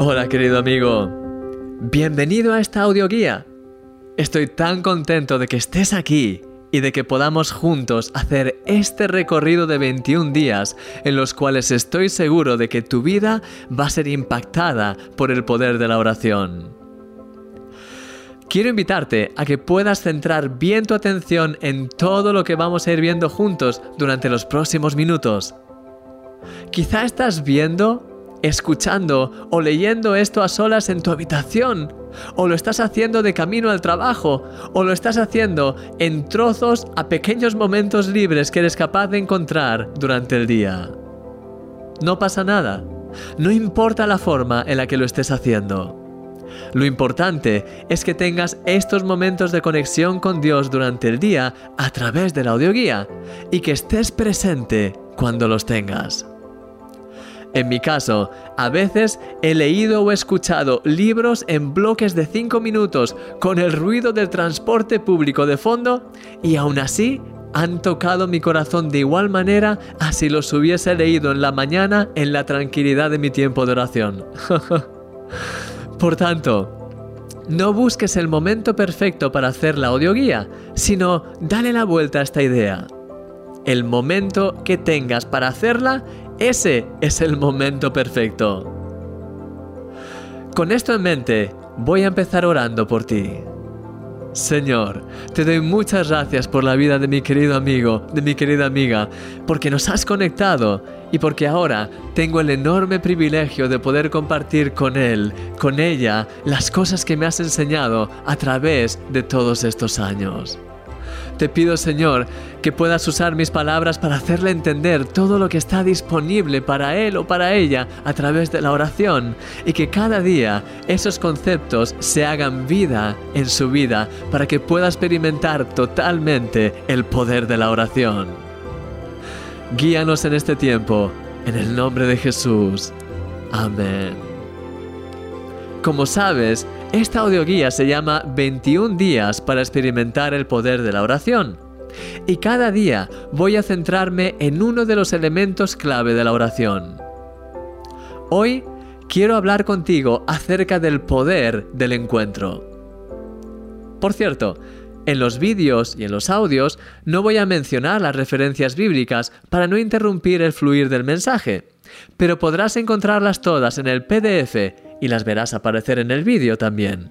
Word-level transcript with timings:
Hola 0.00 0.28
querido 0.28 0.58
amigo, 0.58 1.10
bienvenido 1.80 2.52
a 2.52 2.60
esta 2.60 2.82
audioguía. 2.82 3.44
Estoy 4.16 4.46
tan 4.46 4.80
contento 4.80 5.40
de 5.40 5.48
que 5.48 5.56
estés 5.56 5.92
aquí 5.92 6.40
y 6.70 6.78
de 6.78 6.92
que 6.92 7.02
podamos 7.02 7.50
juntos 7.50 8.12
hacer 8.14 8.62
este 8.64 9.08
recorrido 9.08 9.66
de 9.66 9.76
21 9.78 10.30
días 10.30 10.76
en 11.04 11.16
los 11.16 11.34
cuales 11.34 11.72
estoy 11.72 12.10
seguro 12.10 12.56
de 12.56 12.68
que 12.68 12.80
tu 12.80 13.02
vida 13.02 13.42
va 13.76 13.86
a 13.86 13.90
ser 13.90 14.06
impactada 14.06 14.96
por 15.16 15.32
el 15.32 15.44
poder 15.44 15.78
de 15.78 15.88
la 15.88 15.98
oración. 15.98 16.76
Quiero 18.48 18.68
invitarte 18.68 19.32
a 19.36 19.44
que 19.44 19.58
puedas 19.58 20.00
centrar 20.00 20.60
bien 20.60 20.84
tu 20.84 20.94
atención 20.94 21.58
en 21.60 21.88
todo 21.88 22.32
lo 22.32 22.44
que 22.44 22.54
vamos 22.54 22.86
a 22.86 22.92
ir 22.92 23.00
viendo 23.00 23.28
juntos 23.28 23.82
durante 23.98 24.28
los 24.28 24.44
próximos 24.44 24.94
minutos. 24.94 25.56
Quizá 26.70 27.04
estás 27.04 27.42
viendo 27.42 28.07
escuchando 28.42 29.48
o 29.50 29.60
leyendo 29.60 30.14
esto 30.14 30.42
a 30.42 30.48
solas 30.48 30.88
en 30.88 31.02
tu 31.02 31.10
habitación, 31.10 31.92
o 32.36 32.48
lo 32.48 32.54
estás 32.54 32.80
haciendo 32.80 33.22
de 33.22 33.34
camino 33.34 33.70
al 33.70 33.80
trabajo, 33.80 34.44
o 34.72 34.84
lo 34.84 34.92
estás 34.92 35.18
haciendo 35.18 35.76
en 35.98 36.28
trozos 36.28 36.86
a 36.96 37.08
pequeños 37.08 37.54
momentos 37.54 38.08
libres 38.08 38.50
que 38.50 38.60
eres 38.60 38.76
capaz 38.76 39.08
de 39.08 39.18
encontrar 39.18 39.90
durante 39.98 40.36
el 40.36 40.46
día. 40.46 40.90
No 42.02 42.18
pasa 42.18 42.44
nada, 42.44 42.84
no 43.38 43.50
importa 43.50 44.06
la 44.06 44.18
forma 44.18 44.64
en 44.66 44.76
la 44.76 44.86
que 44.86 44.96
lo 44.96 45.04
estés 45.04 45.30
haciendo. 45.30 45.96
Lo 46.72 46.84
importante 46.84 47.64
es 47.88 48.04
que 48.04 48.14
tengas 48.14 48.58
estos 48.66 49.04
momentos 49.04 49.52
de 49.52 49.62
conexión 49.62 50.20
con 50.20 50.40
Dios 50.40 50.70
durante 50.70 51.08
el 51.08 51.18
día 51.18 51.54
a 51.76 51.90
través 51.90 52.34
de 52.34 52.44
la 52.44 52.52
audioguía 52.52 53.08
y 53.50 53.60
que 53.60 53.72
estés 53.72 54.10
presente 54.10 54.94
cuando 55.16 55.48
los 55.48 55.66
tengas. 55.66 56.26
En 57.54 57.68
mi 57.68 57.80
caso, 57.80 58.30
a 58.56 58.68
veces 58.68 59.18
he 59.42 59.54
leído 59.54 60.02
o 60.02 60.12
escuchado 60.12 60.82
libros 60.84 61.44
en 61.48 61.72
bloques 61.72 62.14
de 62.14 62.26
5 62.26 62.60
minutos 62.60 63.16
con 63.40 63.58
el 63.58 63.72
ruido 63.72 64.12
del 64.12 64.28
transporte 64.28 65.00
público 65.00 65.46
de 65.46 65.56
fondo 65.56 66.12
y 66.42 66.56
aún 66.56 66.78
así 66.78 67.20
han 67.54 67.80
tocado 67.80 68.28
mi 68.28 68.40
corazón 68.40 68.90
de 68.90 68.98
igual 68.98 69.30
manera 69.30 69.78
a 69.98 70.12
si 70.12 70.28
los 70.28 70.52
hubiese 70.52 70.94
leído 70.94 71.32
en 71.32 71.40
la 71.40 71.52
mañana 71.52 72.08
en 72.14 72.32
la 72.32 72.44
tranquilidad 72.44 73.10
de 73.10 73.18
mi 73.18 73.30
tiempo 73.30 73.64
de 73.64 73.72
oración. 73.72 74.24
Por 75.98 76.16
tanto, 76.16 76.90
no 77.48 77.72
busques 77.72 78.16
el 78.16 78.28
momento 78.28 78.76
perfecto 78.76 79.32
para 79.32 79.48
hacer 79.48 79.78
la 79.78 79.88
audioguía, 79.88 80.48
sino 80.74 81.24
dale 81.40 81.72
la 81.72 81.84
vuelta 81.84 82.20
a 82.20 82.22
esta 82.22 82.42
idea. 82.42 82.86
El 83.64 83.84
momento 83.84 84.62
que 84.64 84.78
tengas 84.78 85.26
para 85.26 85.48
hacerla 85.48 86.04
ese 86.38 86.86
es 87.00 87.20
el 87.20 87.36
momento 87.36 87.92
perfecto. 87.92 88.74
Con 90.54 90.72
esto 90.72 90.94
en 90.94 91.02
mente, 91.02 91.54
voy 91.76 92.02
a 92.02 92.08
empezar 92.08 92.44
orando 92.44 92.86
por 92.86 93.04
ti. 93.04 93.38
Señor, 94.32 95.02
te 95.34 95.44
doy 95.44 95.60
muchas 95.60 96.10
gracias 96.10 96.46
por 96.46 96.62
la 96.62 96.76
vida 96.76 96.98
de 96.98 97.08
mi 97.08 97.22
querido 97.22 97.56
amigo, 97.56 98.06
de 98.12 98.22
mi 98.22 98.34
querida 98.34 98.66
amiga, 98.66 99.08
porque 99.46 99.70
nos 99.70 99.88
has 99.88 100.04
conectado 100.04 100.84
y 101.10 101.18
porque 101.18 101.48
ahora 101.48 101.90
tengo 102.14 102.40
el 102.40 102.50
enorme 102.50 103.00
privilegio 103.00 103.68
de 103.68 103.78
poder 103.78 104.10
compartir 104.10 104.74
con 104.74 104.96
él, 104.96 105.32
con 105.58 105.80
ella, 105.80 106.28
las 106.44 106.70
cosas 106.70 107.04
que 107.04 107.16
me 107.16 107.26
has 107.26 107.40
enseñado 107.40 108.10
a 108.26 108.36
través 108.36 108.98
de 109.10 109.22
todos 109.22 109.64
estos 109.64 109.98
años. 109.98 110.58
Te 111.38 111.48
pido, 111.48 111.76
Señor, 111.76 112.26
que 112.62 112.72
puedas 112.72 113.06
usar 113.06 113.36
mis 113.36 113.52
palabras 113.52 113.96
para 113.96 114.16
hacerle 114.16 114.50
entender 114.50 115.04
todo 115.04 115.38
lo 115.38 115.48
que 115.48 115.56
está 115.56 115.84
disponible 115.84 116.60
para 116.62 116.96
él 116.96 117.16
o 117.16 117.28
para 117.28 117.54
ella 117.54 117.86
a 118.04 118.12
través 118.12 118.50
de 118.50 118.60
la 118.60 118.72
oración 118.72 119.36
y 119.64 119.72
que 119.72 119.88
cada 119.88 120.20
día 120.20 120.64
esos 120.88 121.20
conceptos 121.20 121.94
se 122.00 122.26
hagan 122.26 122.66
vida 122.66 123.16
en 123.34 123.46
su 123.46 123.70
vida 123.70 124.08
para 124.32 124.46
que 124.48 124.58
pueda 124.58 124.88
experimentar 124.88 125.64
totalmente 125.68 126.74
el 126.88 127.04
poder 127.04 127.46
de 127.46 127.56
la 127.56 127.70
oración. 127.70 128.26
Guíanos 129.76 130.24
en 130.24 130.34
este 130.34 130.56
tiempo, 130.56 131.12
en 131.46 131.54
el 131.54 131.76
nombre 131.76 132.06
de 132.06 132.16
Jesús. 132.16 132.92
Amén. 133.52 134.14
Como 135.82 136.04
sabes, 136.04 136.66
esta 136.92 137.20
audioguía 137.20 137.70
se 137.70 137.86
llama 137.86 138.22
21 138.34 138.96
días 138.96 139.40
para 139.40 139.60
experimentar 139.60 140.32
el 140.32 140.46
poder 140.46 140.82
de 140.82 140.92
la 140.92 141.02
oración. 141.02 141.58
Y 142.26 142.38
cada 142.38 142.70
día 142.70 143.10
voy 143.32 143.56
a 143.56 143.62
centrarme 143.62 144.34
en 144.38 144.62
uno 144.62 144.86
de 144.86 144.96
los 144.96 145.12
elementos 145.12 145.76
clave 145.76 146.14
de 146.14 146.24
la 146.24 146.32
oración. 146.32 146.96
Hoy 148.30 148.64
quiero 149.08 149.36
hablar 149.36 149.64
contigo 149.64 150.24
acerca 150.26 150.80
del 150.80 151.00
poder 151.00 151.66
del 151.72 151.92
encuentro. 151.92 152.64
Por 154.00 154.14
cierto, 154.14 154.58
en 155.04 155.18
los 155.18 155.38
vídeos 155.38 155.94
y 155.98 156.04
en 156.04 156.12
los 156.12 156.30
audios 156.30 156.78
no 157.04 157.22
voy 157.22 157.36
a 157.36 157.46
mencionar 157.46 158.00
las 158.00 158.16
referencias 158.16 158.76
bíblicas 158.76 159.32
para 159.50 159.66
no 159.66 159.76
interrumpir 159.76 160.40
el 160.40 160.52
fluir 160.52 160.88
del 160.88 161.04
mensaje, 161.04 161.68
pero 162.16 162.38
podrás 162.38 162.76
encontrarlas 162.76 163.40
todas 163.42 163.78
en 163.78 163.88
el 163.88 164.04
PDF 164.04 164.87
y 165.00 165.08
las 165.08 165.24
verás 165.24 165.54
aparecer 165.54 165.98
en 165.98 166.10
el 166.10 166.24
vídeo 166.24 166.56
también. 166.56 167.10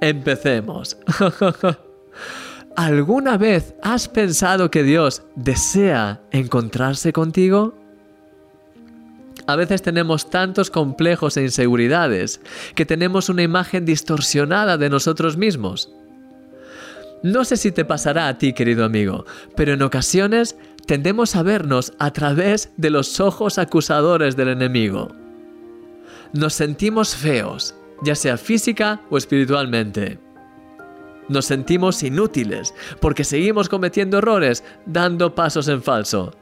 Empecemos. 0.00 0.96
¿Alguna 2.76 3.36
vez 3.36 3.74
has 3.82 4.08
pensado 4.08 4.70
que 4.70 4.82
Dios 4.82 5.22
desea 5.36 6.20
encontrarse 6.30 7.12
contigo? 7.12 7.74
A 9.46 9.56
veces 9.56 9.82
tenemos 9.82 10.30
tantos 10.30 10.70
complejos 10.70 11.36
e 11.36 11.42
inseguridades 11.42 12.40
que 12.74 12.86
tenemos 12.86 13.28
una 13.28 13.42
imagen 13.42 13.84
distorsionada 13.84 14.78
de 14.78 14.88
nosotros 14.88 15.36
mismos. 15.36 15.92
No 17.22 17.44
sé 17.44 17.56
si 17.56 17.70
te 17.70 17.84
pasará 17.84 18.28
a 18.28 18.38
ti, 18.38 18.52
querido 18.52 18.84
amigo, 18.84 19.26
pero 19.54 19.74
en 19.74 19.82
ocasiones 19.82 20.56
tendemos 20.86 21.36
a 21.36 21.42
vernos 21.42 21.92
a 21.98 22.12
través 22.12 22.72
de 22.76 22.90
los 22.90 23.20
ojos 23.20 23.58
acusadores 23.58 24.36
del 24.36 24.48
enemigo 24.48 25.21
nos 26.32 26.54
sentimos 26.54 27.14
feos, 27.14 27.74
ya 28.02 28.14
sea 28.14 28.38
física 28.38 29.02
o 29.10 29.18
espiritualmente. 29.18 30.18
Nos 31.28 31.44
sentimos 31.44 32.02
inútiles 32.02 32.74
porque 33.00 33.24
seguimos 33.24 33.68
cometiendo 33.68 34.18
errores, 34.18 34.64
dando 34.86 35.34
pasos 35.34 35.68
en 35.68 35.82
falso. 35.82 36.32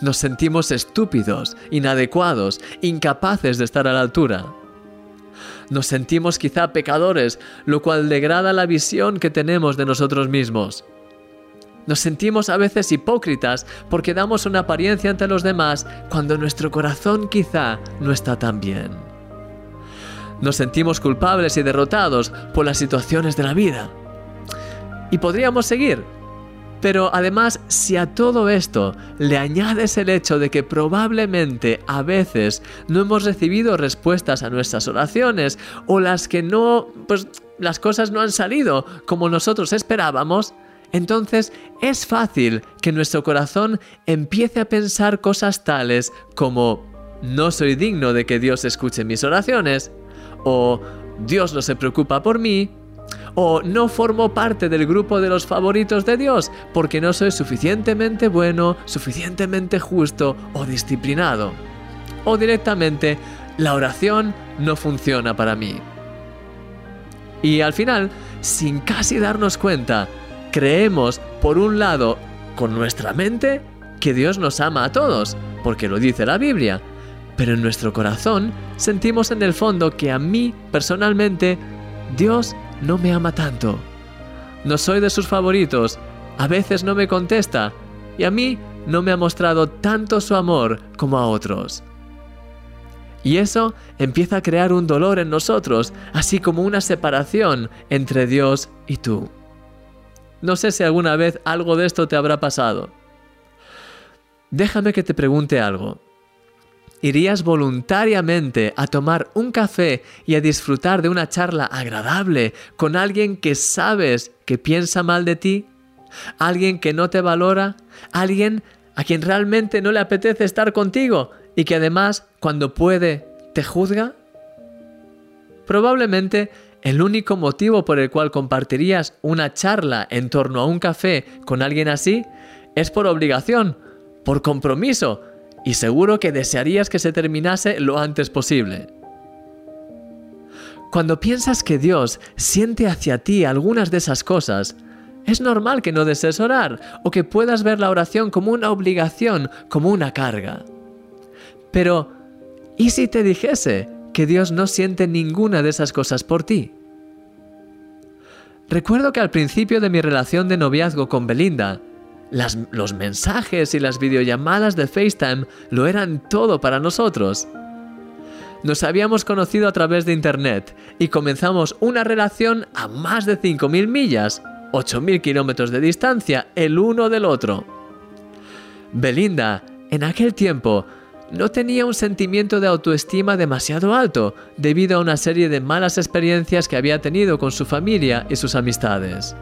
Nos 0.00 0.16
sentimos 0.16 0.70
estúpidos, 0.70 1.56
inadecuados, 1.70 2.60
incapaces 2.82 3.58
de 3.58 3.64
estar 3.64 3.86
a 3.88 3.92
la 3.92 4.00
altura. 4.00 4.46
Nos 5.70 5.86
sentimos 5.86 6.38
quizá 6.38 6.72
pecadores, 6.72 7.38
lo 7.66 7.82
cual 7.82 8.08
degrada 8.08 8.52
la 8.52 8.66
visión 8.66 9.18
que 9.18 9.30
tenemos 9.30 9.76
de 9.76 9.86
nosotros 9.86 10.28
mismos. 10.28 10.84
Nos 11.86 12.00
sentimos 12.00 12.48
a 12.48 12.56
veces 12.56 12.90
hipócritas 12.92 13.66
porque 13.90 14.14
damos 14.14 14.46
una 14.46 14.60
apariencia 14.60 15.10
ante 15.10 15.28
los 15.28 15.42
demás 15.42 15.86
cuando 16.08 16.38
nuestro 16.38 16.70
corazón 16.70 17.28
quizá 17.28 17.78
no 18.00 18.12
está 18.12 18.38
tan 18.38 18.60
bien. 18.60 18.90
Nos 20.40 20.56
sentimos 20.56 21.00
culpables 21.00 21.56
y 21.56 21.62
derrotados 21.62 22.30
por 22.52 22.66
las 22.66 22.78
situaciones 22.78 23.36
de 23.36 23.42
la 23.42 23.54
vida. 23.54 23.90
Y 25.10 25.18
podríamos 25.18 25.66
seguir. 25.66 26.02
Pero 26.80 27.08
además, 27.14 27.60
si 27.68 27.96
a 27.96 28.14
todo 28.14 28.50
esto 28.50 28.94
le 29.18 29.38
añades 29.38 29.96
el 29.96 30.10
hecho 30.10 30.38
de 30.38 30.50
que 30.50 30.62
probablemente 30.62 31.80
a 31.86 32.02
veces 32.02 32.62
no 32.88 33.00
hemos 33.00 33.24
recibido 33.24 33.78
respuestas 33.78 34.42
a 34.42 34.50
nuestras 34.50 34.86
oraciones 34.86 35.58
o 35.86 35.98
las 35.98 36.28
que 36.28 36.42
no, 36.42 36.88
pues 37.08 37.26
las 37.58 37.78
cosas 37.78 38.10
no 38.10 38.20
han 38.20 38.32
salido 38.32 38.84
como 39.06 39.30
nosotros 39.30 39.72
esperábamos, 39.72 40.52
entonces 40.94 41.52
es 41.82 42.06
fácil 42.06 42.62
que 42.80 42.92
nuestro 42.92 43.24
corazón 43.24 43.80
empiece 44.06 44.60
a 44.60 44.64
pensar 44.64 45.20
cosas 45.20 45.64
tales 45.64 46.12
como 46.36 46.86
no 47.20 47.50
soy 47.50 47.74
digno 47.74 48.12
de 48.12 48.24
que 48.26 48.38
Dios 48.38 48.64
escuche 48.64 49.02
mis 49.02 49.24
oraciones, 49.24 49.90
o 50.44 50.80
Dios 51.26 51.52
no 51.52 51.62
se 51.62 51.74
preocupa 51.74 52.22
por 52.22 52.38
mí, 52.38 52.70
o 53.34 53.60
no 53.60 53.88
formo 53.88 54.34
parte 54.34 54.68
del 54.68 54.86
grupo 54.86 55.20
de 55.20 55.28
los 55.28 55.46
favoritos 55.46 56.04
de 56.04 56.16
Dios 56.16 56.52
porque 56.72 57.00
no 57.00 57.12
soy 57.12 57.32
suficientemente 57.32 58.28
bueno, 58.28 58.76
suficientemente 58.84 59.80
justo 59.80 60.36
o 60.52 60.64
disciplinado. 60.64 61.52
O 62.24 62.38
directamente, 62.38 63.18
la 63.58 63.74
oración 63.74 64.32
no 64.60 64.76
funciona 64.76 65.34
para 65.34 65.56
mí. 65.56 65.74
Y 67.42 67.62
al 67.62 67.72
final, 67.72 68.10
sin 68.40 68.78
casi 68.78 69.18
darnos 69.18 69.58
cuenta, 69.58 70.08
creemos, 70.54 71.20
por 71.42 71.58
un 71.58 71.80
lado, 71.80 72.16
con 72.54 72.76
nuestra 72.76 73.12
mente, 73.12 73.60
que 73.98 74.14
Dios 74.14 74.38
nos 74.38 74.60
ama 74.60 74.84
a 74.84 74.92
todos, 74.92 75.36
porque 75.64 75.88
lo 75.88 75.98
dice 75.98 76.24
la 76.24 76.38
Biblia, 76.38 76.80
pero 77.36 77.54
en 77.54 77.60
nuestro 77.60 77.92
corazón 77.92 78.52
sentimos 78.76 79.32
en 79.32 79.42
el 79.42 79.52
fondo 79.52 79.96
que 79.96 80.12
a 80.12 80.20
mí, 80.20 80.54
personalmente, 80.70 81.58
Dios 82.16 82.54
no 82.82 82.98
me 82.98 83.12
ama 83.12 83.32
tanto. 83.32 83.80
No 84.64 84.78
soy 84.78 85.00
de 85.00 85.10
sus 85.10 85.26
favoritos, 85.26 85.98
a 86.38 86.46
veces 86.46 86.84
no 86.84 86.94
me 86.94 87.08
contesta, 87.08 87.72
y 88.16 88.22
a 88.22 88.30
mí 88.30 88.56
no 88.86 89.02
me 89.02 89.10
ha 89.10 89.16
mostrado 89.16 89.68
tanto 89.68 90.20
su 90.20 90.36
amor 90.36 90.78
como 90.96 91.18
a 91.18 91.26
otros. 91.26 91.82
Y 93.24 93.38
eso 93.38 93.74
empieza 93.98 94.36
a 94.36 94.42
crear 94.42 94.72
un 94.72 94.86
dolor 94.86 95.18
en 95.18 95.30
nosotros, 95.30 95.92
así 96.12 96.38
como 96.38 96.62
una 96.62 96.80
separación 96.80 97.70
entre 97.90 98.28
Dios 98.28 98.68
y 98.86 98.98
tú. 98.98 99.28
No 100.44 100.56
sé 100.56 100.72
si 100.72 100.82
alguna 100.82 101.16
vez 101.16 101.40
algo 101.46 101.74
de 101.74 101.86
esto 101.86 102.06
te 102.06 102.16
habrá 102.16 102.38
pasado. 102.38 102.90
Déjame 104.50 104.92
que 104.92 105.02
te 105.02 105.14
pregunte 105.14 105.58
algo. 105.58 106.02
¿Irías 107.00 107.44
voluntariamente 107.44 108.74
a 108.76 108.86
tomar 108.86 109.30
un 109.32 109.52
café 109.52 110.02
y 110.26 110.34
a 110.34 110.42
disfrutar 110.42 111.00
de 111.00 111.08
una 111.08 111.30
charla 111.30 111.64
agradable 111.64 112.52
con 112.76 112.94
alguien 112.94 113.38
que 113.38 113.54
sabes 113.54 114.32
que 114.44 114.58
piensa 114.58 115.02
mal 115.02 115.24
de 115.24 115.36
ti? 115.36 115.66
¿Alguien 116.38 116.78
que 116.78 116.92
no 116.92 117.08
te 117.08 117.22
valora? 117.22 117.76
¿Alguien 118.12 118.62
a 118.96 119.04
quien 119.04 119.22
realmente 119.22 119.80
no 119.80 119.92
le 119.92 120.00
apetece 120.00 120.44
estar 120.44 120.74
contigo 120.74 121.30
y 121.56 121.64
que 121.64 121.76
además, 121.76 122.26
cuando 122.38 122.74
puede, 122.74 123.26
te 123.54 123.64
juzga? 123.64 124.12
Probablemente 125.66 126.50
el 126.84 127.00
único 127.00 127.36
motivo 127.36 127.84
por 127.84 127.98
el 127.98 128.10
cual 128.10 128.30
compartirías 128.30 129.14
una 129.22 129.54
charla 129.54 130.06
en 130.10 130.28
torno 130.28 130.60
a 130.60 130.66
un 130.66 130.78
café 130.78 131.24
con 131.46 131.62
alguien 131.62 131.88
así 131.88 132.24
es 132.76 132.90
por 132.90 133.06
obligación, 133.06 133.76
por 134.22 134.42
compromiso, 134.42 135.22
y 135.64 135.74
seguro 135.74 136.20
que 136.20 136.30
desearías 136.30 136.90
que 136.90 136.98
se 136.98 137.12
terminase 137.12 137.80
lo 137.80 137.98
antes 137.98 138.28
posible. 138.28 138.88
Cuando 140.92 141.18
piensas 141.20 141.64
que 141.64 141.78
Dios 141.78 142.20
siente 142.36 142.86
hacia 142.86 143.18
ti 143.18 143.46
algunas 143.46 143.90
de 143.90 143.96
esas 143.96 144.22
cosas, 144.22 144.76
es 145.24 145.40
normal 145.40 145.80
que 145.80 145.90
no 145.90 146.04
desees 146.04 146.38
orar 146.38 147.00
o 147.02 147.10
que 147.10 147.24
puedas 147.24 147.62
ver 147.62 147.80
la 147.80 147.88
oración 147.88 148.30
como 148.30 148.52
una 148.52 148.70
obligación, 148.70 149.48
como 149.70 149.88
una 149.88 150.12
carga. 150.12 150.64
Pero, 151.70 152.12
¿y 152.76 152.90
si 152.90 153.08
te 153.08 153.22
dijese 153.22 153.88
que 154.14 154.24
Dios 154.24 154.50
no 154.52 154.66
siente 154.66 155.06
ninguna 155.06 155.62
de 155.62 155.68
esas 155.68 155.92
cosas 155.92 156.24
por 156.24 156.42
ti? 156.44 156.72
Recuerdo 158.70 159.12
que 159.12 159.20
al 159.20 159.30
principio 159.30 159.80
de 159.80 159.90
mi 159.90 160.00
relación 160.00 160.48
de 160.48 160.56
noviazgo 160.56 161.10
con 161.10 161.26
Belinda, 161.26 161.82
los 162.30 162.94
mensajes 162.94 163.74
y 163.74 163.80
las 163.80 163.98
videollamadas 163.98 164.74
de 164.74 164.86
FaceTime 164.86 165.44
lo 165.70 165.86
eran 165.86 166.26
todo 166.30 166.60
para 166.60 166.80
nosotros. 166.80 167.46
Nos 168.62 168.82
habíamos 168.82 169.26
conocido 169.26 169.68
a 169.68 169.72
través 169.72 170.06
de 170.06 170.14
Internet 170.14 170.74
y 170.98 171.08
comenzamos 171.08 171.76
una 171.80 172.02
relación 172.02 172.66
a 172.74 172.88
más 172.88 173.26
de 173.26 173.38
5.000 173.38 173.86
millas, 173.86 174.42
8.000 174.72 175.20
kilómetros 175.20 175.70
de 175.70 175.80
distancia 175.80 176.46
el 176.54 176.78
uno 176.78 177.10
del 177.10 177.26
otro. 177.26 177.66
Belinda, 178.94 179.62
en 179.90 180.02
aquel 180.02 180.32
tiempo, 180.32 180.86
no 181.30 181.50
tenía 181.50 181.86
un 181.86 181.94
sentimiento 181.94 182.60
de 182.60 182.68
autoestima 182.68 183.36
demasiado 183.36 183.94
alto 183.94 184.34
debido 184.56 184.98
a 184.98 185.00
una 185.00 185.16
serie 185.16 185.48
de 185.48 185.60
malas 185.60 185.98
experiencias 185.98 186.68
que 186.68 186.76
había 186.76 187.00
tenido 187.00 187.38
con 187.38 187.50
su 187.50 187.64
familia 187.64 188.26
y 188.28 188.36
sus 188.36 188.54
amistades. 188.54 189.34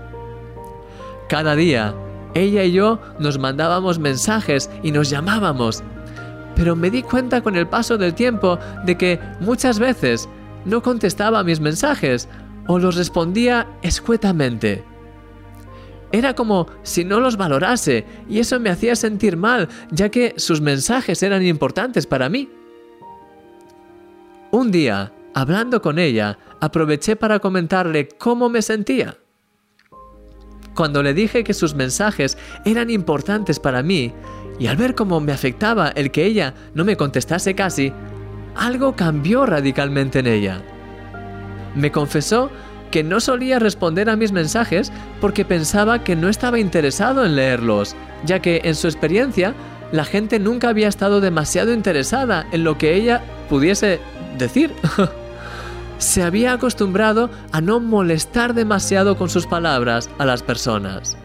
Cada 1.29 1.57
día 1.57 1.95
ella 2.35 2.65
y 2.65 2.73
yo 2.73 2.99
nos 3.19 3.39
mandábamos 3.39 3.99
mensajes 3.99 4.71
y 4.83 4.93
nos 4.93 5.11
llamábamos. 5.11 5.83
Pero 6.57 6.77
me 6.77 6.91
di 6.91 7.03
cuenta 7.03 7.41
con 7.43 7.57
el 7.57 7.67
paso 7.67 7.99
del 7.99 8.15
tiempo 8.15 8.59
de 8.85 8.97
que 8.97 9.21
muchas 9.41 9.79
veces 9.79 10.29
no 10.65 10.83
contestaba 10.83 11.45
mis 11.45 11.61
mensajes 11.61 12.29
o 12.69 12.79
los 12.79 12.97
respondía 12.97 13.67
escuetamente. 13.83 14.85
Era 16.13 16.35
como 16.35 16.67
si 16.83 17.05
no 17.05 17.21
los 17.21 17.37
valorase 17.37 18.05
y 18.29 18.39
eso 18.39 18.61
me 18.61 18.71
hacía 18.71 18.95
sentir 18.95 19.37
mal, 19.37 19.69
ya 19.91 20.11
que 20.11 20.35
sus 20.37 20.61
mensajes 20.61 21.23
eran 21.23 21.45
importantes 21.45 22.07
para 22.07 22.29
mí. 22.29 22.51
Un 24.51 24.71
día, 24.71 25.13
hablando 25.33 25.81
con 25.81 25.99
ella, 25.99 26.39
aproveché 26.61 27.17
para 27.17 27.39
comentarle 27.39 28.09
cómo 28.09 28.51
me 28.51 28.61
sentía. 28.61 29.17
Cuando 30.75 31.03
le 31.03 31.15
dije 31.15 31.45
que 31.45 31.55
sus 31.55 31.75
mensajes 31.75 32.37
eran 32.67 32.91
importantes 32.91 33.59
para 33.59 33.83
mí, 33.83 34.13
y 34.59 34.67
al 34.67 34.77
ver 34.77 34.95
cómo 34.95 35.21
me 35.21 35.33
afectaba 35.33 35.89
el 35.89 36.11
que 36.11 36.27
ella 36.27 36.55
no 36.75 36.85
me 36.85 36.97
contestase 36.97 37.55
casi, 37.55 37.93
algo 38.55 38.95
cambió 38.95 39.47
radicalmente 39.47 40.19
en 40.19 40.27
ella. 40.27 40.63
Me 41.75 41.91
confesó 41.91 42.51
que 42.93 43.03
no 43.03 43.19
solía 43.19 43.59
responder 43.59 44.09
a 44.09 44.15
mis 44.15 44.31
mensajes 44.31 44.93
porque 45.21 45.45
pensaba 45.45 46.05
que 46.05 46.15
no 46.15 46.29
estaba 46.29 46.61
interesado 46.61 47.25
en 47.25 47.35
leerlos, 47.35 47.97
ya 48.25 48.39
que 48.39 48.61
en 48.63 48.77
su 48.77 48.87
experiencia 48.87 49.55
la 49.91 50.05
gente 50.05 50.39
nunca 50.39 50.69
había 50.69 50.87
estado 50.87 51.21
demasiado 51.21 51.73
interesada 51.73 52.47
en 52.53 52.63
lo 52.63 52.79
que 52.79 52.95
ella 52.95 53.23
pudiese 53.49 53.99
decir. 54.39 54.73
se 55.99 56.23
había 56.23 56.53
acostumbrado 56.53 57.31
a 57.53 57.61
no 57.61 57.81
molestar 57.81 58.55
demasiado 58.55 59.17
con 59.17 59.31
sus 59.31 59.47
palabras 59.47 60.11
a 60.19 60.25
las 60.27 60.43
personas. 60.43 61.17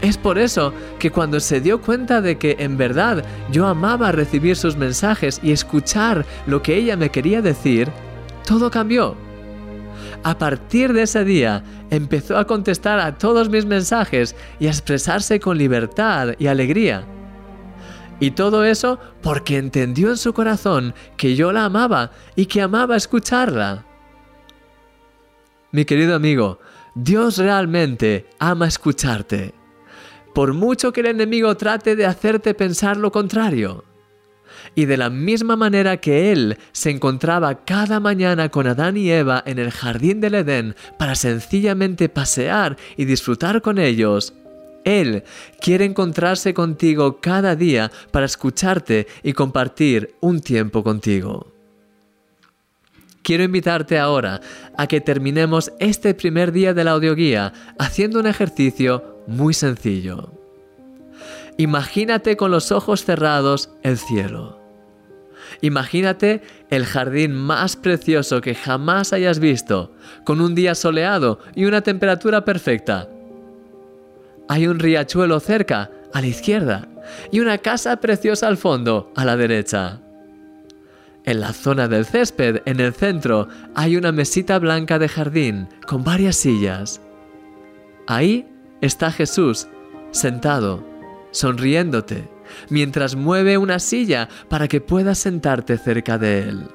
Es 0.00 0.16
por 0.16 0.38
eso 0.38 0.72
que 0.98 1.10
cuando 1.10 1.40
se 1.40 1.60
dio 1.60 1.80
cuenta 1.80 2.20
de 2.20 2.38
que 2.38 2.56
en 2.58 2.76
verdad 2.76 3.24
yo 3.50 3.66
amaba 3.66 4.12
recibir 4.12 4.56
sus 4.56 4.76
mensajes 4.76 5.40
y 5.42 5.52
escuchar 5.52 6.24
lo 6.46 6.62
que 6.62 6.76
ella 6.76 6.96
me 6.96 7.10
quería 7.10 7.42
decir, 7.42 7.88
todo 8.46 8.70
cambió. 8.70 9.16
A 10.24 10.38
partir 10.38 10.92
de 10.92 11.02
ese 11.02 11.24
día 11.24 11.64
empezó 11.90 12.36
a 12.36 12.46
contestar 12.46 13.00
a 13.00 13.18
todos 13.18 13.48
mis 13.48 13.66
mensajes 13.66 14.36
y 14.60 14.66
a 14.66 14.70
expresarse 14.70 15.40
con 15.40 15.58
libertad 15.58 16.34
y 16.38 16.46
alegría. 16.46 17.04
Y 18.20 18.30
todo 18.30 18.64
eso 18.64 19.00
porque 19.20 19.58
entendió 19.58 20.10
en 20.10 20.16
su 20.16 20.32
corazón 20.32 20.94
que 21.16 21.34
yo 21.34 21.50
la 21.50 21.64
amaba 21.64 22.12
y 22.36 22.46
que 22.46 22.62
amaba 22.62 22.96
escucharla. 22.96 23.84
Mi 25.72 25.84
querido 25.84 26.14
amigo, 26.14 26.60
Dios 26.94 27.38
realmente 27.38 28.26
ama 28.38 28.68
escucharte. 28.68 29.54
Por 30.34 30.54
mucho 30.54 30.92
que 30.92 31.00
el 31.00 31.06
enemigo 31.06 31.56
trate 31.56 31.96
de 31.96 32.06
hacerte 32.06 32.54
pensar 32.54 32.96
lo 32.96 33.10
contrario. 33.10 33.84
Y 34.74 34.86
de 34.86 34.96
la 34.96 35.10
misma 35.10 35.56
manera 35.56 35.98
que 35.98 36.32
Él 36.32 36.58
se 36.72 36.90
encontraba 36.90 37.64
cada 37.64 38.00
mañana 38.00 38.48
con 38.48 38.66
Adán 38.66 38.96
y 38.96 39.10
Eva 39.10 39.42
en 39.46 39.58
el 39.58 39.70
jardín 39.70 40.20
del 40.20 40.34
Edén 40.34 40.74
para 40.98 41.14
sencillamente 41.14 42.08
pasear 42.08 42.76
y 42.96 43.04
disfrutar 43.04 43.60
con 43.60 43.78
ellos, 43.78 44.32
él 44.84 45.24
quiere 45.60 45.84
encontrarse 45.84 46.54
contigo 46.54 47.20
cada 47.20 47.54
día 47.54 47.90
para 48.10 48.26
escucharte 48.26 49.06
y 49.22 49.32
compartir 49.32 50.14
un 50.20 50.40
tiempo 50.40 50.82
contigo. 50.82 51.52
Quiero 53.22 53.44
invitarte 53.44 53.98
ahora 53.98 54.40
a 54.76 54.88
que 54.88 55.00
terminemos 55.00 55.72
este 55.78 56.14
primer 56.14 56.50
día 56.50 56.74
de 56.74 56.82
la 56.82 56.92
audioguía 56.92 57.52
haciendo 57.78 58.18
un 58.18 58.26
ejercicio 58.26 59.20
muy 59.28 59.54
sencillo. 59.54 60.32
Imagínate 61.56 62.36
con 62.36 62.50
los 62.50 62.72
ojos 62.72 63.04
cerrados 63.04 63.70
el 63.82 63.98
cielo. 63.98 64.61
Imagínate 65.62 66.42
el 66.68 66.84
jardín 66.84 67.32
más 67.32 67.76
precioso 67.76 68.42
que 68.42 68.54
jamás 68.54 69.14
hayas 69.14 69.38
visto, 69.38 69.94
con 70.24 70.42
un 70.42 70.54
día 70.54 70.74
soleado 70.74 71.38
y 71.54 71.64
una 71.64 71.80
temperatura 71.80 72.44
perfecta 72.44 73.08
hay 74.52 74.66
un 74.66 74.78
riachuelo 74.78 75.40
cerca, 75.40 75.90
a 76.12 76.20
la 76.20 76.26
izquierda, 76.26 76.86
y 77.30 77.40
una 77.40 77.56
casa 77.56 77.96
preciosa 77.96 78.48
al 78.48 78.58
fondo, 78.58 79.10
a 79.16 79.24
la 79.24 79.34
derecha. 79.34 80.00
En 81.24 81.40
la 81.40 81.54
zona 81.54 81.88
del 81.88 82.04
césped, 82.04 82.60
en 82.66 82.80
el 82.80 82.92
centro, 82.92 83.48
hay 83.74 83.96
una 83.96 84.12
mesita 84.12 84.58
blanca 84.58 84.98
de 84.98 85.08
jardín 85.08 85.68
con 85.86 86.04
varias 86.04 86.36
sillas. 86.36 87.00
Ahí 88.06 88.46
está 88.82 89.10
Jesús, 89.10 89.68
sentado, 90.10 90.84
sonriéndote, 91.30 92.28
mientras 92.68 93.14
mueve 93.16 93.58
una 93.58 93.78
silla 93.78 94.28
para 94.48 94.68
que 94.68 94.80
puedas 94.80 95.18
sentarte 95.18 95.78
cerca 95.78 96.18
de 96.18 96.40
Él. 96.40 96.68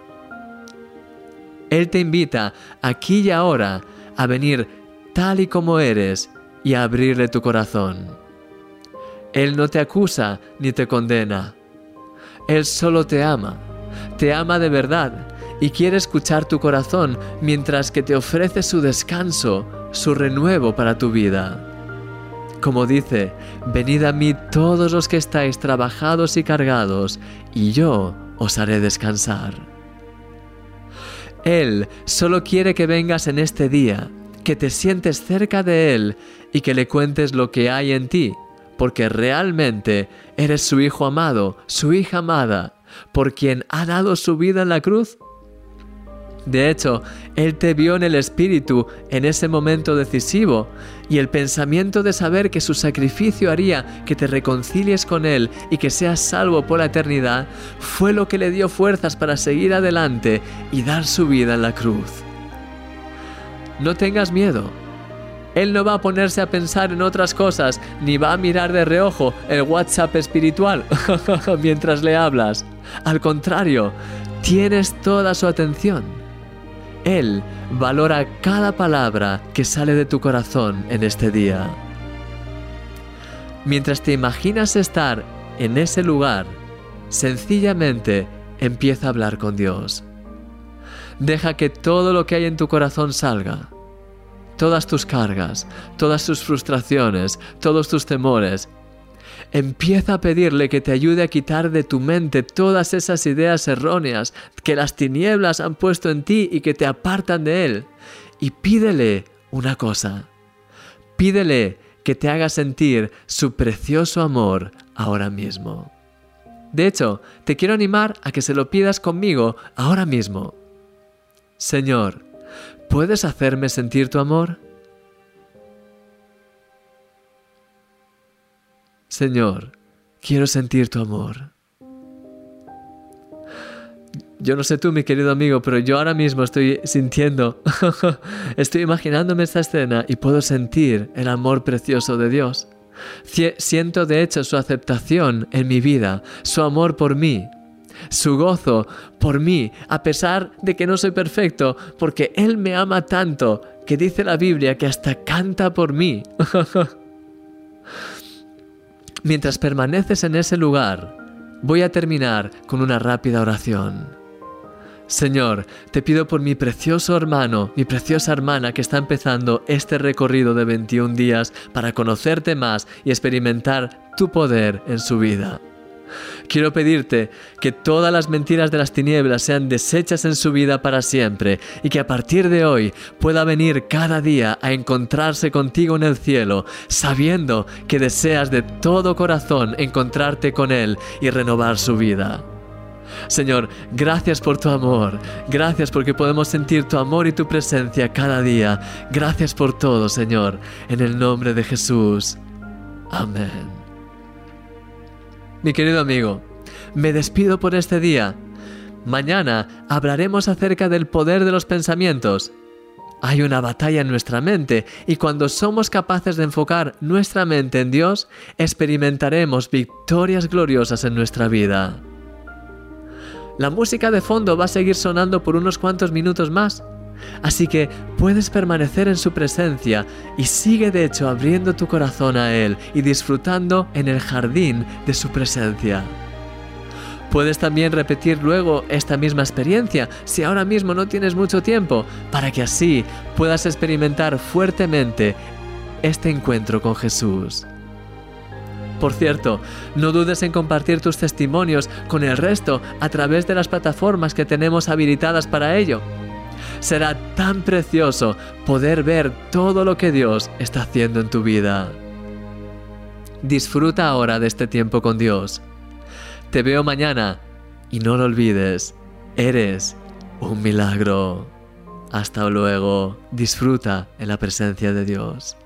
Él 1.69 1.89
te 1.89 1.99
invita 1.99 2.53
aquí 2.81 3.21
y 3.21 3.31
ahora 3.31 3.81
a 4.15 4.27
venir 4.27 4.67
tal 5.13 5.39
y 5.39 5.47
como 5.47 5.79
eres 5.79 6.29
y 6.63 6.73
abrirle 6.73 7.27
tu 7.27 7.41
corazón. 7.41 8.07
Él 9.33 9.55
no 9.57 9.67
te 9.67 9.79
acusa 9.79 10.39
ni 10.59 10.71
te 10.71 10.87
condena. 10.87 11.53
Él 12.47 12.65
solo 12.65 13.05
te 13.05 13.23
ama, 13.23 13.57
te 14.17 14.33
ama 14.33 14.59
de 14.59 14.69
verdad 14.69 15.27
y 15.59 15.69
quiere 15.71 15.97
escuchar 15.97 16.45
tu 16.45 16.59
corazón 16.59 17.17
mientras 17.41 17.91
que 17.91 18.03
te 18.03 18.15
ofrece 18.15 18.63
su 18.63 18.81
descanso, 18.81 19.65
su 19.91 20.15
renuevo 20.15 20.75
para 20.75 20.97
tu 20.97 21.11
vida. 21.11 21.66
Como 22.61 22.85
dice, 22.85 23.31
venid 23.67 24.03
a 24.03 24.11
mí 24.11 24.33
todos 24.51 24.91
los 24.91 25.07
que 25.07 25.17
estáis 25.17 25.59
trabajados 25.59 26.37
y 26.37 26.43
cargados, 26.43 27.19
y 27.53 27.71
yo 27.71 28.15
os 28.37 28.57
haré 28.57 28.79
descansar. 28.79 29.53
Él 31.43 31.87
solo 32.05 32.43
quiere 32.43 32.73
que 32.73 32.87
vengas 32.87 33.27
en 33.27 33.39
este 33.39 33.69
día 33.69 34.09
que 34.43 34.55
te 34.55 34.69
sientes 34.69 35.23
cerca 35.23 35.61
de 35.61 35.93
Él 35.93 36.17
y 36.51 36.61
que 36.61 36.73
le 36.73 36.87
cuentes 36.87 37.35
lo 37.35 37.51
que 37.51 37.69
hay 37.69 37.91
en 37.91 38.07
ti, 38.07 38.33
porque 38.77 39.09
realmente 39.09 40.09
eres 40.37 40.61
su 40.61 40.79
hijo 40.79 41.05
amado, 41.05 41.57
su 41.67 41.93
hija 41.93 42.19
amada, 42.19 42.75
por 43.11 43.33
quien 43.33 43.65
ha 43.69 43.85
dado 43.85 44.15
su 44.15 44.37
vida 44.37 44.61
en 44.61 44.69
la 44.69 44.81
cruz? 44.81 45.17
De 46.47 46.69
hecho, 46.69 47.03
Él 47.35 47.55
te 47.55 47.73
vio 47.73 47.97
en 47.97 48.03
el 48.03 48.15
Espíritu 48.15 48.87
en 49.09 49.25
ese 49.25 49.49
momento 49.49 49.97
decisivo 49.97 50.69
y 51.09 51.17
el 51.17 51.27
pensamiento 51.27 52.03
de 52.03 52.13
saber 52.13 52.49
que 52.49 52.61
su 52.61 52.73
sacrificio 52.73 53.51
haría 53.51 54.03
que 54.05 54.15
te 54.15 54.27
reconcilies 54.27 55.05
con 55.05 55.25
Él 55.25 55.49
y 55.69 55.77
que 55.77 55.89
seas 55.89 56.21
salvo 56.21 56.65
por 56.65 56.79
la 56.79 56.85
eternidad 56.85 57.47
fue 57.79 58.13
lo 58.13 58.29
que 58.29 58.37
le 58.37 58.49
dio 58.49 58.69
fuerzas 58.69 59.17
para 59.17 59.35
seguir 59.35 59.73
adelante 59.73 60.41
y 60.71 60.83
dar 60.83 61.05
su 61.05 61.27
vida 61.27 61.55
en 61.55 61.63
la 61.63 61.75
cruz. 61.75 62.23
No 63.81 63.93
tengas 63.93 64.31
miedo. 64.31 64.71
Él 65.53 65.73
no 65.73 65.83
va 65.83 65.95
a 65.95 66.01
ponerse 66.01 66.39
a 66.39 66.49
pensar 66.49 66.93
en 66.93 67.01
otras 67.01 67.33
cosas, 67.33 67.81
ni 68.01 68.17
va 68.17 68.31
a 68.31 68.37
mirar 68.37 68.71
de 68.71 68.85
reojo 68.85 69.33
el 69.49 69.63
WhatsApp 69.63 70.15
espiritual 70.15 70.85
mientras 71.61 72.03
le 72.03 72.15
hablas. 72.15 72.63
Al 73.03 73.19
contrario, 73.19 73.91
tienes 74.41 74.93
toda 75.01 75.33
su 75.33 75.45
atención. 75.45 76.26
Él 77.07 77.41
valora 77.71 78.27
cada 78.41 78.73
palabra 78.73 79.41
que 79.53 79.63
sale 79.63 79.93
de 79.93 80.05
tu 80.05 80.19
corazón 80.19 80.85
en 80.89 81.03
este 81.03 81.31
día. 81.31 81.69
Mientras 83.63 84.01
te 84.01 84.11
imaginas 84.11 84.75
estar 84.75 85.23
en 85.57 85.77
ese 85.77 86.03
lugar, 86.03 86.45
sencillamente 87.07 88.27
empieza 88.59 89.07
a 89.07 89.09
hablar 89.11 89.37
con 89.37 89.55
Dios. 89.55 90.03
Deja 91.19 91.53
que 91.55 91.69
todo 91.69 92.11
lo 92.11 92.25
que 92.25 92.35
hay 92.35 92.43
en 92.43 92.57
tu 92.57 92.67
corazón 92.67 93.13
salga. 93.13 93.69
Todas 94.57 94.85
tus 94.85 95.05
cargas, 95.05 95.65
todas 95.95 96.25
tus 96.25 96.43
frustraciones, 96.43 97.39
todos 97.61 97.87
tus 97.87 98.05
temores, 98.05 98.67
Empieza 99.51 100.15
a 100.15 100.21
pedirle 100.21 100.69
que 100.69 100.81
te 100.81 100.91
ayude 100.91 101.23
a 101.23 101.27
quitar 101.27 101.71
de 101.71 101.83
tu 101.83 101.99
mente 101.99 102.43
todas 102.43 102.93
esas 102.93 103.25
ideas 103.25 103.67
erróneas 103.67 104.33
que 104.63 104.75
las 104.75 104.95
tinieblas 104.95 105.59
han 105.59 105.75
puesto 105.75 106.09
en 106.09 106.23
ti 106.23 106.49
y 106.51 106.61
que 106.61 106.73
te 106.73 106.85
apartan 106.85 107.43
de 107.43 107.65
Él. 107.65 107.85
Y 108.39 108.51
pídele 108.51 109.25
una 109.51 109.75
cosa. 109.75 110.27
Pídele 111.15 111.77
que 112.03 112.15
te 112.15 112.29
haga 112.29 112.49
sentir 112.49 113.11
su 113.25 113.55
precioso 113.55 114.21
amor 114.21 114.71
ahora 114.95 115.29
mismo. 115.29 115.91
De 116.71 116.87
hecho, 116.87 117.21
te 117.43 117.55
quiero 117.55 117.73
animar 117.73 118.13
a 118.23 118.31
que 118.31 118.41
se 118.41 118.53
lo 118.53 118.69
pidas 118.69 118.99
conmigo 118.99 119.55
ahora 119.75 120.05
mismo. 120.05 120.53
Señor, 121.57 122.23
¿puedes 122.89 123.25
hacerme 123.25 123.69
sentir 123.69 124.09
tu 124.09 124.19
amor? 124.19 124.59
Señor, 129.09 129.71
quiero 130.21 130.47
sentir 130.47 130.89
tu 130.89 130.99
amor. 130.99 131.51
Yo 134.39 134.55
no 134.55 134.63
sé 134.63 134.77
tú, 134.77 134.91
mi 134.91 135.03
querido 135.03 135.31
amigo, 135.31 135.61
pero 135.61 135.79
yo 135.79 135.97
ahora 135.97 136.13
mismo 136.13 136.43
estoy 136.43 136.79
sintiendo, 136.83 137.63
estoy 138.57 138.81
imaginándome 138.81 139.43
esta 139.43 139.61
escena 139.61 140.05
y 140.07 140.17
puedo 140.17 140.41
sentir 140.41 141.09
el 141.15 141.27
amor 141.27 141.63
precioso 141.63 142.17
de 142.17 142.29
Dios. 142.29 142.67
Siento 143.57 144.05
de 144.05 144.21
hecho 144.21 144.43
su 144.43 144.57
aceptación 144.57 145.47
en 145.51 145.67
mi 145.67 145.81
vida, 145.81 146.21
su 146.43 146.61
amor 146.61 146.95
por 146.97 147.15
mí, 147.15 147.47
su 148.09 148.37
gozo 148.37 148.87
por 149.19 149.39
mí, 149.39 149.71
a 149.87 150.03
pesar 150.03 150.51
de 150.61 150.75
que 150.75 150.85
no 150.85 150.97
soy 150.97 151.11
perfecto, 151.11 151.77
porque 151.97 152.31
Él 152.35 152.57
me 152.57 152.75
ama 152.75 153.05
tanto 153.05 153.61
que 153.85 153.97
dice 153.97 154.23
la 154.23 154.37
Biblia 154.37 154.77
que 154.77 154.85
hasta 154.85 155.15
canta 155.15 155.73
por 155.73 155.93
mí. 155.93 156.23
Mientras 159.27 159.57
permaneces 159.57 160.23
en 160.23 160.35
ese 160.35 160.55
lugar, 160.55 161.17
voy 161.61 161.81
a 161.81 161.91
terminar 161.91 162.49
con 162.65 162.81
una 162.81 162.97
rápida 162.97 163.41
oración. 163.41 164.07
Señor, 165.07 165.65
te 165.91 166.01
pido 166.01 166.29
por 166.29 166.39
mi 166.39 166.55
precioso 166.55 167.17
hermano, 167.17 167.73
mi 167.75 167.83
preciosa 167.83 168.31
hermana 168.31 168.71
que 168.71 168.79
está 168.79 168.95
empezando 168.95 169.65
este 169.67 169.97
recorrido 169.97 170.53
de 170.53 170.63
21 170.63 171.13
días 171.13 171.51
para 171.73 171.91
conocerte 171.91 172.55
más 172.55 172.87
y 173.03 173.09
experimentar 173.09 174.13
tu 174.15 174.31
poder 174.31 174.81
en 174.87 174.99
su 174.99 175.19
vida. 175.19 175.59
Quiero 176.47 176.73
pedirte 176.73 177.29
que 177.59 177.71
todas 177.71 178.11
las 178.11 178.29
mentiras 178.29 178.71
de 178.71 178.77
las 178.77 178.91
tinieblas 178.91 179.41
sean 179.43 179.69
deshechas 179.69 180.25
en 180.25 180.35
su 180.35 180.51
vida 180.51 180.81
para 180.81 181.01
siempre 181.01 181.59
y 181.83 181.89
que 181.89 181.99
a 181.99 182.07
partir 182.07 182.49
de 182.49 182.65
hoy 182.65 182.93
pueda 183.19 183.43
venir 183.43 183.85
cada 183.89 184.21
día 184.21 184.57
a 184.61 184.71
encontrarse 184.71 185.51
contigo 185.51 185.95
en 185.95 186.03
el 186.03 186.17
cielo, 186.17 186.65
sabiendo 186.87 187.65
que 187.87 187.99
deseas 187.99 188.51
de 188.51 188.61
todo 188.61 189.15
corazón 189.15 189.75
encontrarte 189.77 190.53
con 190.53 190.71
Él 190.71 190.97
y 191.21 191.29
renovar 191.29 191.77
su 191.77 191.97
vida. 191.97 192.43
Señor, 193.27 193.69
gracias 193.91 194.41
por 194.41 194.57
tu 194.57 194.69
amor, 194.69 195.19
gracias 195.49 195.91
porque 195.91 196.13
podemos 196.13 196.47
sentir 196.47 196.83
tu 196.85 196.97
amor 196.97 197.27
y 197.27 197.31
tu 197.31 197.47
presencia 197.47 198.11
cada 198.11 198.41
día. 198.41 198.79
Gracias 199.11 199.53
por 199.53 199.77
todo, 199.77 200.09
Señor, 200.09 200.59
en 200.89 201.01
el 201.01 201.17
nombre 201.17 201.53
de 201.53 201.63
Jesús. 201.63 202.37
Amén. 203.11 203.86
Mi 205.63 205.73
querido 205.73 205.99
amigo, 205.99 206.41
me 206.93 207.13
despido 207.13 207.59
por 207.59 207.73
este 207.73 207.99
día. 207.99 208.35
Mañana 209.05 209.85
hablaremos 209.89 210.47
acerca 210.47 210.87
del 210.89 211.07
poder 211.07 211.45
de 211.45 211.51
los 211.51 211.65
pensamientos. 211.65 212.51
Hay 213.21 213.41
una 213.41 213.61
batalla 213.61 214.01
en 214.01 214.09
nuestra 214.09 214.41
mente 214.41 214.85
y 215.07 215.15
cuando 215.15 215.49
somos 215.49 215.89
capaces 215.89 216.35
de 216.35 216.43
enfocar 216.43 216.95
nuestra 217.01 217.45
mente 217.45 217.81
en 217.81 217.89
Dios, 217.89 218.27
experimentaremos 218.59 219.71
victorias 219.71 220.47
gloriosas 220.47 221.03
en 221.03 221.15
nuestra 221.15 221.47
vida. 221.47 221.99
La 223.57 223.71
música 223.71 224.11
de 224.11 224.21
fondo 224.21 224.55
va 224.55 224.65
a 224.65 224.67
seguir 224.67 224.93
sonando 224.93 225.41
por 225.41 225.55
unos 225.55 225.79
cuantos 225.79 226.11
minutos 226.11 226.51
más, 226.51 226.83
Así 227.41 227.67
que 227.67 227.89
puedes 228.17 228.49
permanecer 228.49 229.07
en 229.07 229.17
su 229.17 229.31
presencia 229.31 230.05
y 230.37 230.45
sigue 230.45 230.91
de 230.91 231.05
hecho 231.05 231.27
abriendo 231.29 231.75
tu 231.75 231.87
corazón 231.87 232.37
a 232.37 232.53
Él 232.53 232.77
y 232.93 233.01
disfrutando 233.01 233.87
en 233.93 234.07
el 234.07 234.19
jardín 234.19 234.85
de 235.05 235.13
su 235.13 235.29
presencia. 235.29 236.03
Puedes 237.31 237.57
también 237.57 237.91
repetir 237.91 238.41
luego 238.41 238.85
esta 238.89 239.17
misma 239.17 239.43
experiencia 239.43 240.07
si 240.23 240.43
ahora 240.43 240.63
mismo 240.63 240.93
no 240.93 241.07
tienes 241.07 241.35
mucho 241.35 241.61
tiempo, 241.61 242.05
para 242.31 242.51
que 242.51 242.61
así 242.61 243.03
puedas 243.35 243.65
experimentar 243.65 244.39
fuertemente 244.39 245.35
este 246.01 246.29
encuentro 246.29 246.81
con 246.81 246.95
Jesús. 246.95 247.67
Por 248.99 249.13
cierto, 249.13 249.59
no 249.95 250.11
dudes 250.11 250.41
en 250.41 250.51
compartir 250.51 251.01
tus 251.01 251.17
testimonios 251.17 251.89
con 252.07 252.23
el 252.23 252.37
resto 252.37 252.81
a 252.99 253.09
través 253.09 253.45
de 253.45 253.55
las 253.55 253.67
plataformas 253.67 254.33
que 254.33 254.45
tenemos 254.45 254.89
habilitadas 254.89 255.45
para 255.45 255.77
ello. 255.77 256.01
Será 256.79 257.15
tan 257.35 257.61
precioso 257.63 258.35
poder 258.65 259.03
ver 259.03 259.31
todo 259.51 259.85
lo 259.85 259.97
que 259.97 260.11
Dios 260.11 260.49
está 260.59 260.83
haciendo 260.83 261.19
en 261.19 261.29
tu 261.29 261.43
vida. 261.43 261.91
Disfruta 263.41 264.07
ahora 264.07 264.39
de 264.39 264.47
este 264.47 264.67
tiempo 264.67 265.01
con 265.01 265.17
Dios. 265.17 265.61
Te 266.51 266.63
veo 266.63 266.83
mañana 266.83 267.39
y 267.91 267.99
no 267.99 268.17
lo 268.17 268.25
olvides, 268.25 268.95
eres 269.35 269.95
un 270.39 270.61
milagro. 270.61 271.47
Hasta 272.11 272.49
luego, 272.49 273.17
disfruta 273.31 274.07
en 274.17 274.29
la 274.29 274.37
presencia 274.37 274.93
de 274.93 275.05
Dios. 275.05 275.57